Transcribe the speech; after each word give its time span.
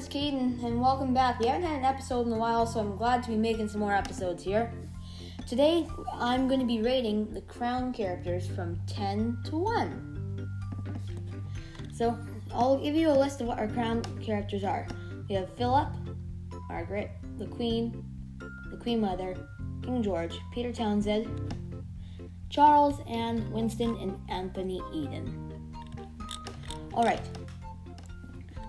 it's 0.00 0.08
Caden, 0.08 0.64
and 0.64 0.80
welcome 0.80 1.12
back. 1.12 1.38
We 1.40 1.46
haven't 1.46 1.64
had 1.64 1.80
an 1.80 1.84
episode 1.84 2.26
in 2.26 2.32
a 2.32 2.38
while, 2.38 2.64
so 2.64 2.80
I'm 2.80 2.96
glad 2.96 3.22
to 3.24 3.28
be 3.28 3.36
making 3.36 3.68
some 3.68 3.80
more 3.80 3.92
episodes 3.92 4.42
here. 4.42 4.72
Today, 5.46 5.86
I'm 6.14 6.48
going 6.48 6.58
to 6.58 6.64
be 6.64 6.80
rating 6.80 7.30
the 7.34 7.42
crown 7.42 7.92
characters 7.92 8.48
from 8.48 8.80
10 8.86 9.36
to 9.44 9.58
1. 9.58 10.48
So, 11.92 12.18
I'll 12.50 12.78
give 12.78 12.94
you 12.94 13.10
a 13.10 13.12
list 13.12 13.42
of 13.42 13.48
what 13.48 13.58
our 13.58 13.68
crown 13.68 14.00
characters 14.24 14.64
are. 14.64 14.86
We 15.28 15.34
have 15.34 15.54
Philip, 15.58 15.88
Margaret, 16.70 17.10
the 17.36 17.44
Queen, 17.48 18.02
the 18.70 18.78
Queen 18.78 19.02
Mother, 19.02 19.36
King 19.82 20.02
George, 20.02 20.38
Peter 20.54 20.72
Townsend, 20.72 21.54
Charles, 22.48 23.02
and 23.06 23.52
Winston 23.52 23.94
and 23.98 24.18
Anthony 24.30 24.80
Eden. 24.94 25.50
Alright, 26.94 27.20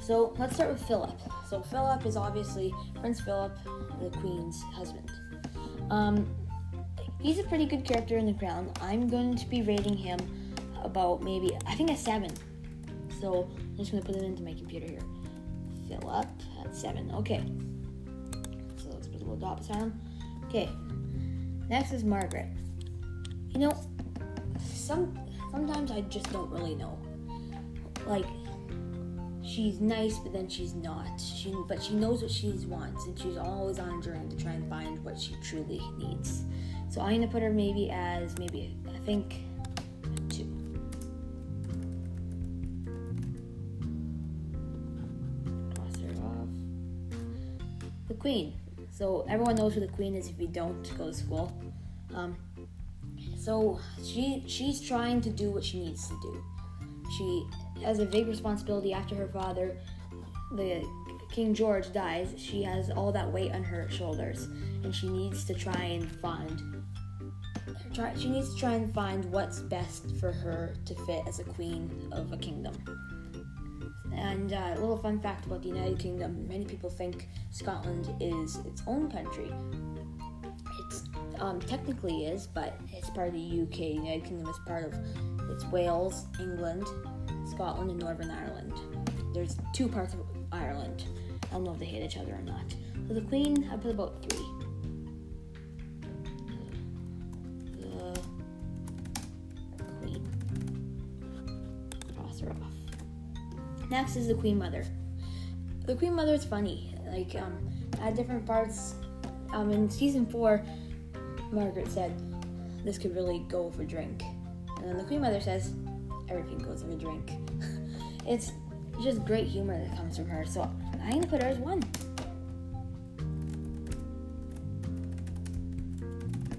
so 0.02 0.34
let's 0.38 0.56
start 0.56 0.72
with 0.72 0.82
Philip. 0.88 1.20
So 1.48 1.62
Philip 1.62 2.06
is 2.06 2.18
obviously 2.18 2.74
Prince 3.00 3.22
Philip, 3.22 3.58
the 4.00 4.10
Queen's 4.18 4.62
husband. 4.64 5.10
Um, 5.90 6.28
he's 7.20 7.40
a 7.40 7.44
pretty 7.44 7.66
good 7.66 7.86
character 7.86 8.18
in 8.18 8.26
The 8.26 8.34
Crown. 8.34 8.72
I'm 8.82 9.08
going 9.08 9.36
to 9.36 9.46
be 9.48 9.62
rating 9.62 9.96
him 9.96 10.20
about 10.84 11.22
maybe 11.22 11.56
I 11.68 11.76
think 11.76 11.92
a 11.92 11.98
seven. 11.98 12.32
So 13.20 13.50
I'm 13.56 13.78
just 13.78 13.92
gonna 13.92 14.04
put 14.04 14.16
it 14.16 14.24
into 14.24 14.42
my 14.42 14.54
computer 14.54 14.88
here. 14.88 15.02
Philip 15.88 16.28
at 16.64 16.76
seven. 16.76 17.12
Okay. 17.12 17.44
So 18.78 18.90
let's 18.90 19.08
put 19.08 19.18
a 19.18 19.24
little 19.24 19.36
dot 19.36 19.58
beside 19.60 19.78
him. 19.78 20.02
Okay. 20.46 20.70
Next 21.70 21.92
is 21.92 22.04
Margaret. 22.04 22.48
You 23.50 23.60
know, 23.60 23.78
some 24.74 25.18
sometimes 25.52 25.92
I 25.92 26.02
just 26.02 26.32
don't 26.32 26.50
really 26.50 26.76
know. 26.76 26.98
Like 28.08 28.26
she's 29.52 29.82
nice, 29.82 30.18
but 30.20 30.32
then 30.32 30.48
she's 30.48 30.74
not. 30.74 31.20
She, 31.20 31.54
but 31.68 31.84
she 31.84 31.94
knows 31.94 32.22
what 32.22 32.32
she 32.32 32.52
wants, 32.68 33.06
and 33.06 33.20
she's 33.20 33.38
always 33.38 33.80
on 33.80 34.00
a 34.00 34.02
journey 34.02 34.30
to 34.30 34.38
try 34.42 34.54
and 34.54 34.70
find 34.70 35.04
what 35.04 35.20
she 35.20 35.36
truly 35.44 35.82
needs. 35.98 36.46
So 36.90 37.02
I'm 37.02 37.16
gonna 37.16 37.28
put 37.28 37.42
her 37.42 37.52
maybe 37.52 37.90
as 37.90 38.38
maybe 38.38 38.76
I 38.94 39.00
think 39.00 39.42
two. 40.30 40.48
The 48.08 48.14
Queen. 48.16 48.54
So 48.92 49.26
everyone 49.30 49.56
knows 49.56 49.74
who 49.74 49.80
the 49.80 49.88
Queen 49.88 50.16
is 50.16 50.30
if 50.30 50.40
you 50.40 50.48
don't 50.48 50.98
go 50.98 51.08
to 51.08 51.14
school. 51.14 51.54
Um, 52.14 52.36
so 53.38 53.80
she 54.04 54.44
she's 54.48 54.82
trying 54.82 55.22
to 55.22 55.30
do 55.30 55.50
what 55.50 55.64
she 55.64 55.80
needs 55.80 56.08
to 56.08 56.16
do. 56.22 56.44
She 57.18 57.48
has 57.84 58.00
a 58.00 58.06
big 58.06 58.28
responsibility 58.28 58.94
after 58.94 59.16
her 59.16 59.28
father, 59.28 59.78
the 60.54 60.86
King 61.32 61.54
George 61.54 61.92
dies. 61.94 62.34
She 62.38 62.62
has 62.64 62.90
all 62.90 63.12
that 63.14 63.32
weight 63.32 63.54
on 63.54 63.64
her 63.64 63.90
shoulders, 63.90 64.44
and 64.84 64.94
she 64.94 65.08
needs 65.08 65.46
to 65.46 65.54
try 65.54 65.82
and 65.82 66.12
find. 66.20 66.84
Try, 67.94 68.14
she 68.16 68.30
needs 68.30 68.54
to 68.54 68.60
try 68.60 68.74
and 68.74 68.94
find 68.94 69.26
what's 69.26 69.60
best 69.60 70.16
for 70.20 70.32
her 70.32 70.76
to 70.86 70.96
fit 71.06 71.24
as 71.28 71.40
a 71.40 71.44
queen 71.44 72.10
of 72.12 72.32
a 72.32 72.38
kingdom. 72.38 72.74
And 74.14 74.54
uh, 74.54 74.74
a 74.76 74.80
little 74.80 74.98
fun 74.98 75.22
fact 75.22 75.46
about 75.46 75.62
the 75.62 75.70
United 75.70 76.00
Kingdom: 76.00 76.48
many 76.48 76.66
people 76.66 76.90
think 76.90 77.30
Scotland 77.50 78.14
is 78.20 78.58
its 78.66 78.84
own 78.88 79.10
country. 79.10 79.52
It's 80.86 81.04
um, 81.40 81.60
technically 81.62 82.26
is, 82.26 82.46
but 82.46 82.78
it's 82.92 83.10
part 83.10 83.30
of 83.30 83.34
the 83.34 83.62
UK. 83.62 83.80
United 83.96 84.26
Kingdom 84.26 84.50
is 84.50 84.60
part 84.66 84.86
of 84.86 84.94
it's 85.62 85.72
Wales, 85.72 86.26
England, 86.40 86.88
Scotland, 87.50 87.92
and 87.92 88.00
Northern 88.00 88.32
Ireland. 88.32 88.74
There's 89.34 89.58
two 89.74 89.88
parts 89.88 90.14
of 90.14 90.22
Ireland. 90.52 91.06
I 91.50 91.54
don't 91.54 91.64
know 91.64 91.74
if 91.74 91.80
they 91.80 91.86
hate 91.86 92.04
each 92.04 92.18
other 92.18 92.34
or 92.34 92.42
not. 92.42 92.64
So 93.08 93.14
the 93.14 93.22
Queen, 93.22 93.70
I 93.72 93.78
put 93.78 93.92
about 93.92 94.24
three. 94.24 94.46
Next 103.90 104.16
is 104.16 104.28
the 104.28 104.36
Queen 104.36 104.58
Mother. 104.58 104.86
The 105.86 105.96
Queen 105.96 106.16
Mother 106.16 106.34
is 106.34 106.46
funny. 106.46 106.96
Like 107.08 107.36
um, 107.36 107.58
at 108.02 108.16
different 108.16 108.46
parts, 108.46 108.96
um, 109.52 109.70
in 109.70 109.90
season 109.90 110.26
four, 110.26 110.64
Margaret 111.52 111.92
said 111.92 112.14
this 112.86 112.98
could 112.98 113.14
really 113.14 113.40
go 113.50 113.70
for 113.70 113.84
drink, 113.84 114.24
and 114.82 114.90
then 114.90 114.98
the 114.98 115.04
Queen 115.04 115.22
Mother 115.22 115.40
says 115.40 115.74
everything 116.30 116.58
goes 116.60 116.82
for 116.82 116.94
drink. 116.96 117.32
it's 118.28 118.52
just 119.02 119.24
great 119.26 119.48
humor 119.48 119.78
that 119.78 119.96
comes 119.96 120.18
from 120.18 120.28
her. 120.28 120.46
So 120.46 120.70
I'm 121.02 121.12
gonna 121.12 121.28
put 121.28 121.42
her 121.42 121.50
as 121.50 121.58
one. 121.58 121.84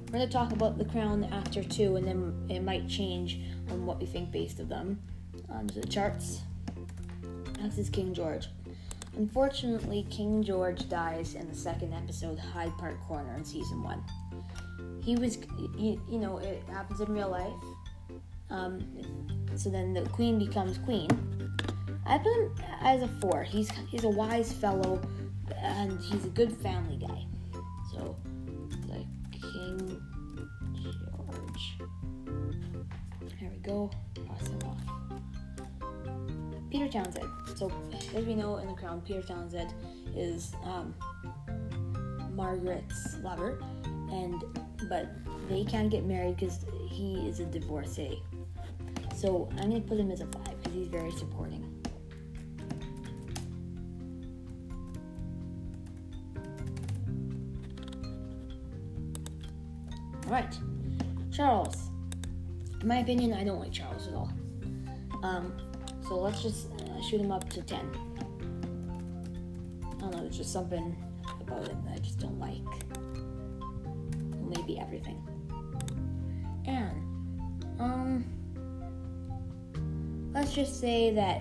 We're 0.06 0.19
gonna 0.19 0.31
talk 0.31 0.53
about 0.53 0.78
the 0.78 0.84
crown 0.84 1.25
after 1.25 1.62
two, 1.62 1.97
and 1.97 2.06
then 2.06 2.47
it 2.49 2.61
might 2.61 2.88
change 2.88 3.41
on 3.71 3.87
what 3.87 3.99
we 3.99 4.06
think 4.06 4.31
based 4.31 4.61
of 4.61 4.69
them. 4.69 5.00
Um, 5.50 5.69
so 5.69 5.81
the 5.81 5.87
charts. 5.87 6.43
Next 7.61 7.78
is 7.78 7.88
King 7.88 8.12
George. 8.12 8.49
Unfortunately, 9.16 10.06
King 10.11 10.43
George 10.43 10.88
dies 10.88 11.34
in 11.34 11.49
the 11.49 11.55
second 11.55 11.93
episode, 11.93 12.38
Hyde 12.38 12.77
Park 12.78 13.00
Corner, 13.06 13.34
in 13.37 13.44
season 13.44 13.82
one. 13.82 14.03
He 15.03 15.16
was, 15.16 15.38
you 15.78 15.99
know, 16.09 16.38
it 16.38 16.62
happens 16.71 17.00
in 17.00 17.12
real 17.12 17.31
life. 17.31 17.53
Um, 18.52 18.84
so 19.56 19.70
then 19.70 19.94
the 19.94 20.02
queen 20.10 20.38
becomes 20.38 20.78
queen. 20.78 21.08
I 22.06 22.18
put 22.18 22.32
him 22.32 22.54
as 22.82 23.02
a 23.02 23.08
four. 23.20 23.42
He's 23.42 23.70
he's 23.90 24.04
a 24.04 24.08
wise 24.08 24.52
fellow, 24.52 25.00
and 25.56 26.00
he's 26.00 26.26
a 26.26 26.28
good 26.28 26.52
family 26.58 26.96
guy. 26.96 27.26
So, 27.92 28.16
the 28.86 29.06
King 29.32 30.00
George. 30.82 31.78
There 33.40 33.50
we 33.50 33.56
go. 33.62 33.90
Cross 34.26 34.48
him 34.48 34.58
off. 34.66 34.78
Peter 36.70 36.88
Townsend. 36.88 37.28
So, 37.54 37.70
as 38.14 38.24
we 38.24 38.34
know 38.34 38.56
in 38.56 38.69
the 38.69 38.74
Crown, 38.74 39.00
Peter 39.02 39.22
Townsend 39.22 39.72
is 40.16 40.54
um, 40.64 40.94
Margaret's 42.34 43.16
lover, 43.22 43.62
and 44.10 44.42
but 44.88 45.08
they 45.48 45.64
can't 45.64 45.90
get 45.90 46.04
married 46.04 46.36
because 46.36 46.64
he 46.88 47.28
is 47.28 47.40
a 47.40 47.46
divorcee. 47.46 48.22
So 49.22 49.49
I'm 49.53 49.71
gonna 49.71 49.81
put 49.81 50.00
him 50.00 50.10
as 50.10 50.21
a 50.21 50.27
five 50.27 50.60
because 50.60 50.72
he's 50.77 50.88
very 50.88 51.12
supporting. 51.12 51.65
All 60.27 60.32
right, 60.32 60.59
Charles. 61.31 61.91
In 62.81 62.88
my 62.88 62.99
opinion, 62.99 63.32
I 63.32 63.44
don't 63.44 63.61
like 63.61 63.71
Charles 63.71 64.09
at 64.09 64.15
all. 64.15 64.32
Um, 65.22 65.56
so 66.09 66.16
let's 66.16 66.43
just 66.43 66.72
uh, 66.72 67.00
shoot 67.00 67.21
him 67.21 67.31
up 67.31 67.49
to 67.50 67.62
ten. 67.62 67.88
I 69.84 70.00
don't 70.00 70.11
know. 70.11 70.21
There's 70.22 70.37
just 70.37 70.53
something 70.53 70.97
about 71.41 71.69
him 71.69 71.81
that 71.84 71.94
I 71.94 71.99
just 71.99 72.19
don't 72.19 72.41
like. 72.41 72.59
Maybe 74.41 74.81
everything. 74.81 75.22
Let's 80.54 80.68
just 80.68 80.80
say 80.82 81.10
that 81.14 81.40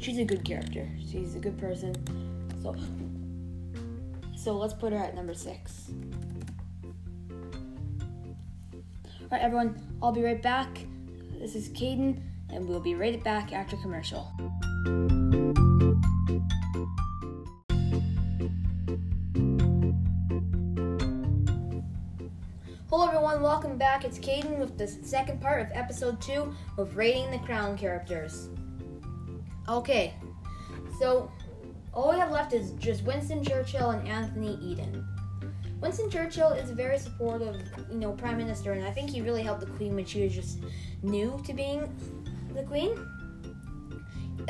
she's 0.00 0.16
a 0.16 0.24
good 0.24 0.42
character. 0.46 0.88
She's 0.98 1.34
a 1.34 1.38
good 1.38 1.58
person. 1.58 1.94
So 2.62 2.74
so 4.34 4.56
let's 4.56 4.72
put 4.72 4.94
her 4.94 4.98
at 4.98 5.14
number 5.14 5.34
six. 5.34 5.90
Alright 9.24 9.42
everyone, 9.42 9.78
I'll 10.02 10.12
be 10.12 10.22
right 10.22 10.40
back. 10.40 10.86
This 11.38 11.54
is 11.54 11.68
Caden, 11.68 12.18
and 12.48 12.66
we'll 12.66 12.80
be 12.80 12.94
right 12.94 13.22
back 13.22 13.52
after 13.52 13.76
commercial. 13.76 14.32
Hello 22.94 23.08
everyone, 23.08 23.42
welcome 23.42 23.76
back. 23.76 24.04
It's 24.04 24.20
Caden 24.20 24.56
with 24.56 24.78
the 24.78 24.86
second 24.86 25.40
part 25.40 25.60
of 25.60 25.66
episode 25.72 26.20
2 26.20 26.54
of 26.78 26.96
rating 26.96 27.28
the 27.32 27.40
crown 27.40 27.76
characters. 27.76 28.50
Okay, 29.68 30.14
so 31.00 31.28
all 31.92 32.12
we 32.12 32.18
have 32.20 32.30
left 32.30 32.52
is 32.52 32.70
just 32.78 33.02
Winston 33.02 33.42
Churchill 33.44 33.90
and 33.90 34.06
Anthony 34.06 34.60
Eden. 34.62 35.04
Winston 35.80 36.08
Churchill 36.08 36.50
is 36.50 36.70
a 36.70 36.72
very 36.72 36.96
supportive, 36.96 37.60
you 37.90 37.98
know, 37.98 38.12
prime 38.12 38.36
minister, 38.36 38.74
and 38.74 38.84
I 38.84 38.92
think 38.92 39.10
he 39.10 39.22
really 39.22 39.42
helped 39.42 39.62
the 39.62 39.72
queen 39.72 39.96
when 39.96 40.04
she 40.04 40.22
was 40.22 40.32
just 40.32 40.60
new 41.02 41.42
to 41.46 41.52
being 41.52 41.92
the 42.54 42.62
queen. 42.62 42.96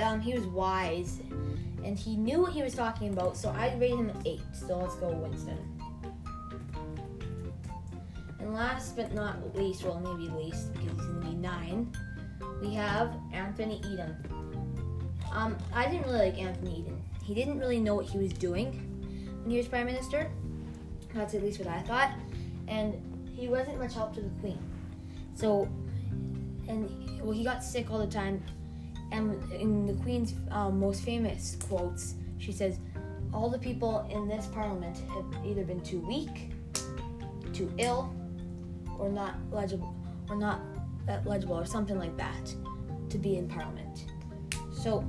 Um, 0.01 0.21
he 0.21 0.35
was 0.35 0.45
wise, 0.49 1.19
and 1.83 1.99
he 1.99 2.15
knew 2.15 2.43
what 2.43 2.53
he 2.53 2.63
was 2.63 2.75
talking 2.75 3.11
about, 3.11 3.39
so 3.39 3.49
I 3.57 3.75
rate 3.77 3.93
him 3.93 4.11
an 4.11 4.23
eight. 4.27 4.43
So 4.53 4.77
let's 4.77 4.97
go 4.97 5.09
Winston. 5.09 5.75
And 8.45 8.53
last 8.53 8.95
but 8.95 9.15
not 9.15 9.57
least, 9.57 9.85
well, 9.85 9.99
maybe 10.01 10.31
least 10.31 10.75
because 10.75 10.91
he's 10.91 11.07
gonna 11.07 11.31
be 11.31 11.35
nine, 11.35 11.91
we 12.61 12.75
have 12.75 13.17
Anthony 13.33 13.81
Eden. 13.91 14.15
Um, 15.33 15.57
I 15.75 15.89
didn't 15.89 16.03
really 16.05 16.31
like 16.31 16.39
Anthony 16.39 16.81
Eden. 16.81 17.03
He 17.25 17.33
didn't 17.33 17.59
really 17.59 17.81
know 17.81 17.95
what 17.95 18.05
he 18.05 18.19
was 18.19 18.35
doing 18.35 18.73
when 19.41 19.51
he 19.51 19.57
was 19.57 19.67
prime 19.67 19.87
minister. 19.87 20.31
That's 21.15 21.33
at 21.33 21.43
least 21.43 21.59
what 21.59 21.69
I 21.69 21.81
thought. 21.81 22.11
And 22.69 22.95
he 23.35 23.49
wasn't 23.49 23.79
much 23.79 23.95
help 23.95 24.15
to 24.17 24.21
the 24.21 24.29
queen. 24.41 24.59
So, 25.35 25.67
and 26.69 27.23
well, 27.23 27.33
he 27.33 27.45
got 27.45 27.65
sick 27.65 27.91
all 27.91 27.99
the 27.99 28.07
time. 28.07 28.45
And 29.11 29.43
in 29.55 29.87
the 29.87 29.95
queen's 30.03 30.35
um, 30.51 30.79
most 30.79 31.01
famous 31.03 31.57
quotes, 31.67 32.17
she 32.37 32.53
says, 32.53 32.79
"All 33.33 33.49
the 33.49 33.59
people 33.59 34.07
in 34.13 34.29
this 34.29 34.45
parliament 34.49 34.99
have 35.15 35.47
either 35.47 35.65
been 35.65 35.81
too 35.81 36.01
weak, 36.01 36.53
too 37.55 37.73
ill, 37.79 38.13
or 38.99 39.09
not 39.09 39.37
legible, 39.51 39.95
or 40.29 40.37
not 40.37 40.61
legible, 41.25 41.59
or 41.59 41.65
something 41.65 41.99
like 41.99 42.17
that, 42.17 42.55
to 43.11 43.19
be 43.19 43.37
in 43.37 43.49
parliament." 43.49 44.07
So, 44.73 45.05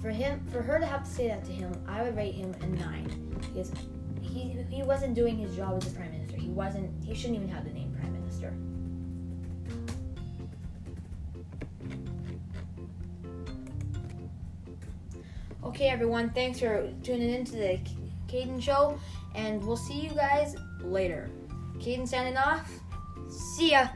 for 0.00 0.10
him, 0.10 0.44
for 0.52 0.62
her 0.62 0.78
to 0.78 0.86
have 0.86 1.04
to 1.04 1.10
say 1.10 1.28
that 1.28 1.44
to 1.44 1.52
him, 1.52 1.72
I 1.86 2.02
would 2.02 2.16
rate 2.16 2.34
him 2.34 2.54
a 2.60 2.66
nine 2.66 3.36
because 3.40 3.70
he 4.22 4.56
he 4.70 4.82
wasn't 4.82 5.14
doing 5.14 5.38
his 5.38 5.56
job 5.56 5.82
as 5.82 5.92
a 5.92 5.94
prime 5.96 6.10
minister. 6.12 6.36
He 6.36 6.48
wasn't. 6.48 7.04
He 7.04 7.14
shouldn't 7.14 7.36
even 7.36 7.48
have 7.48 7.64
the 7.64 7.72
name 7.72 7.94
prime 7.98 8.12
minister. 8.12 8.52
Okay, 15.64 15.88
everyone. 15.88 16.30
Thanks 16.30 16.60
for 16.60 16.90
tuning 17.02 17.34
in 17.34 17.44
to 17.46 17.52
the 17.52 17.80
Caden 18.28 18.62
Show, 18.62 18.98
and 19.34 19.62
we'll 19.64 19.76
see 19.76 20.00
you 20.00 20.10
guys 20.10 20.56
later. 20.80 21.28
Caden 21.80 22.06
signing 22.06 22.36
off. 22.36 22.68
See 23.28 23.72
ya. 23.72 23.88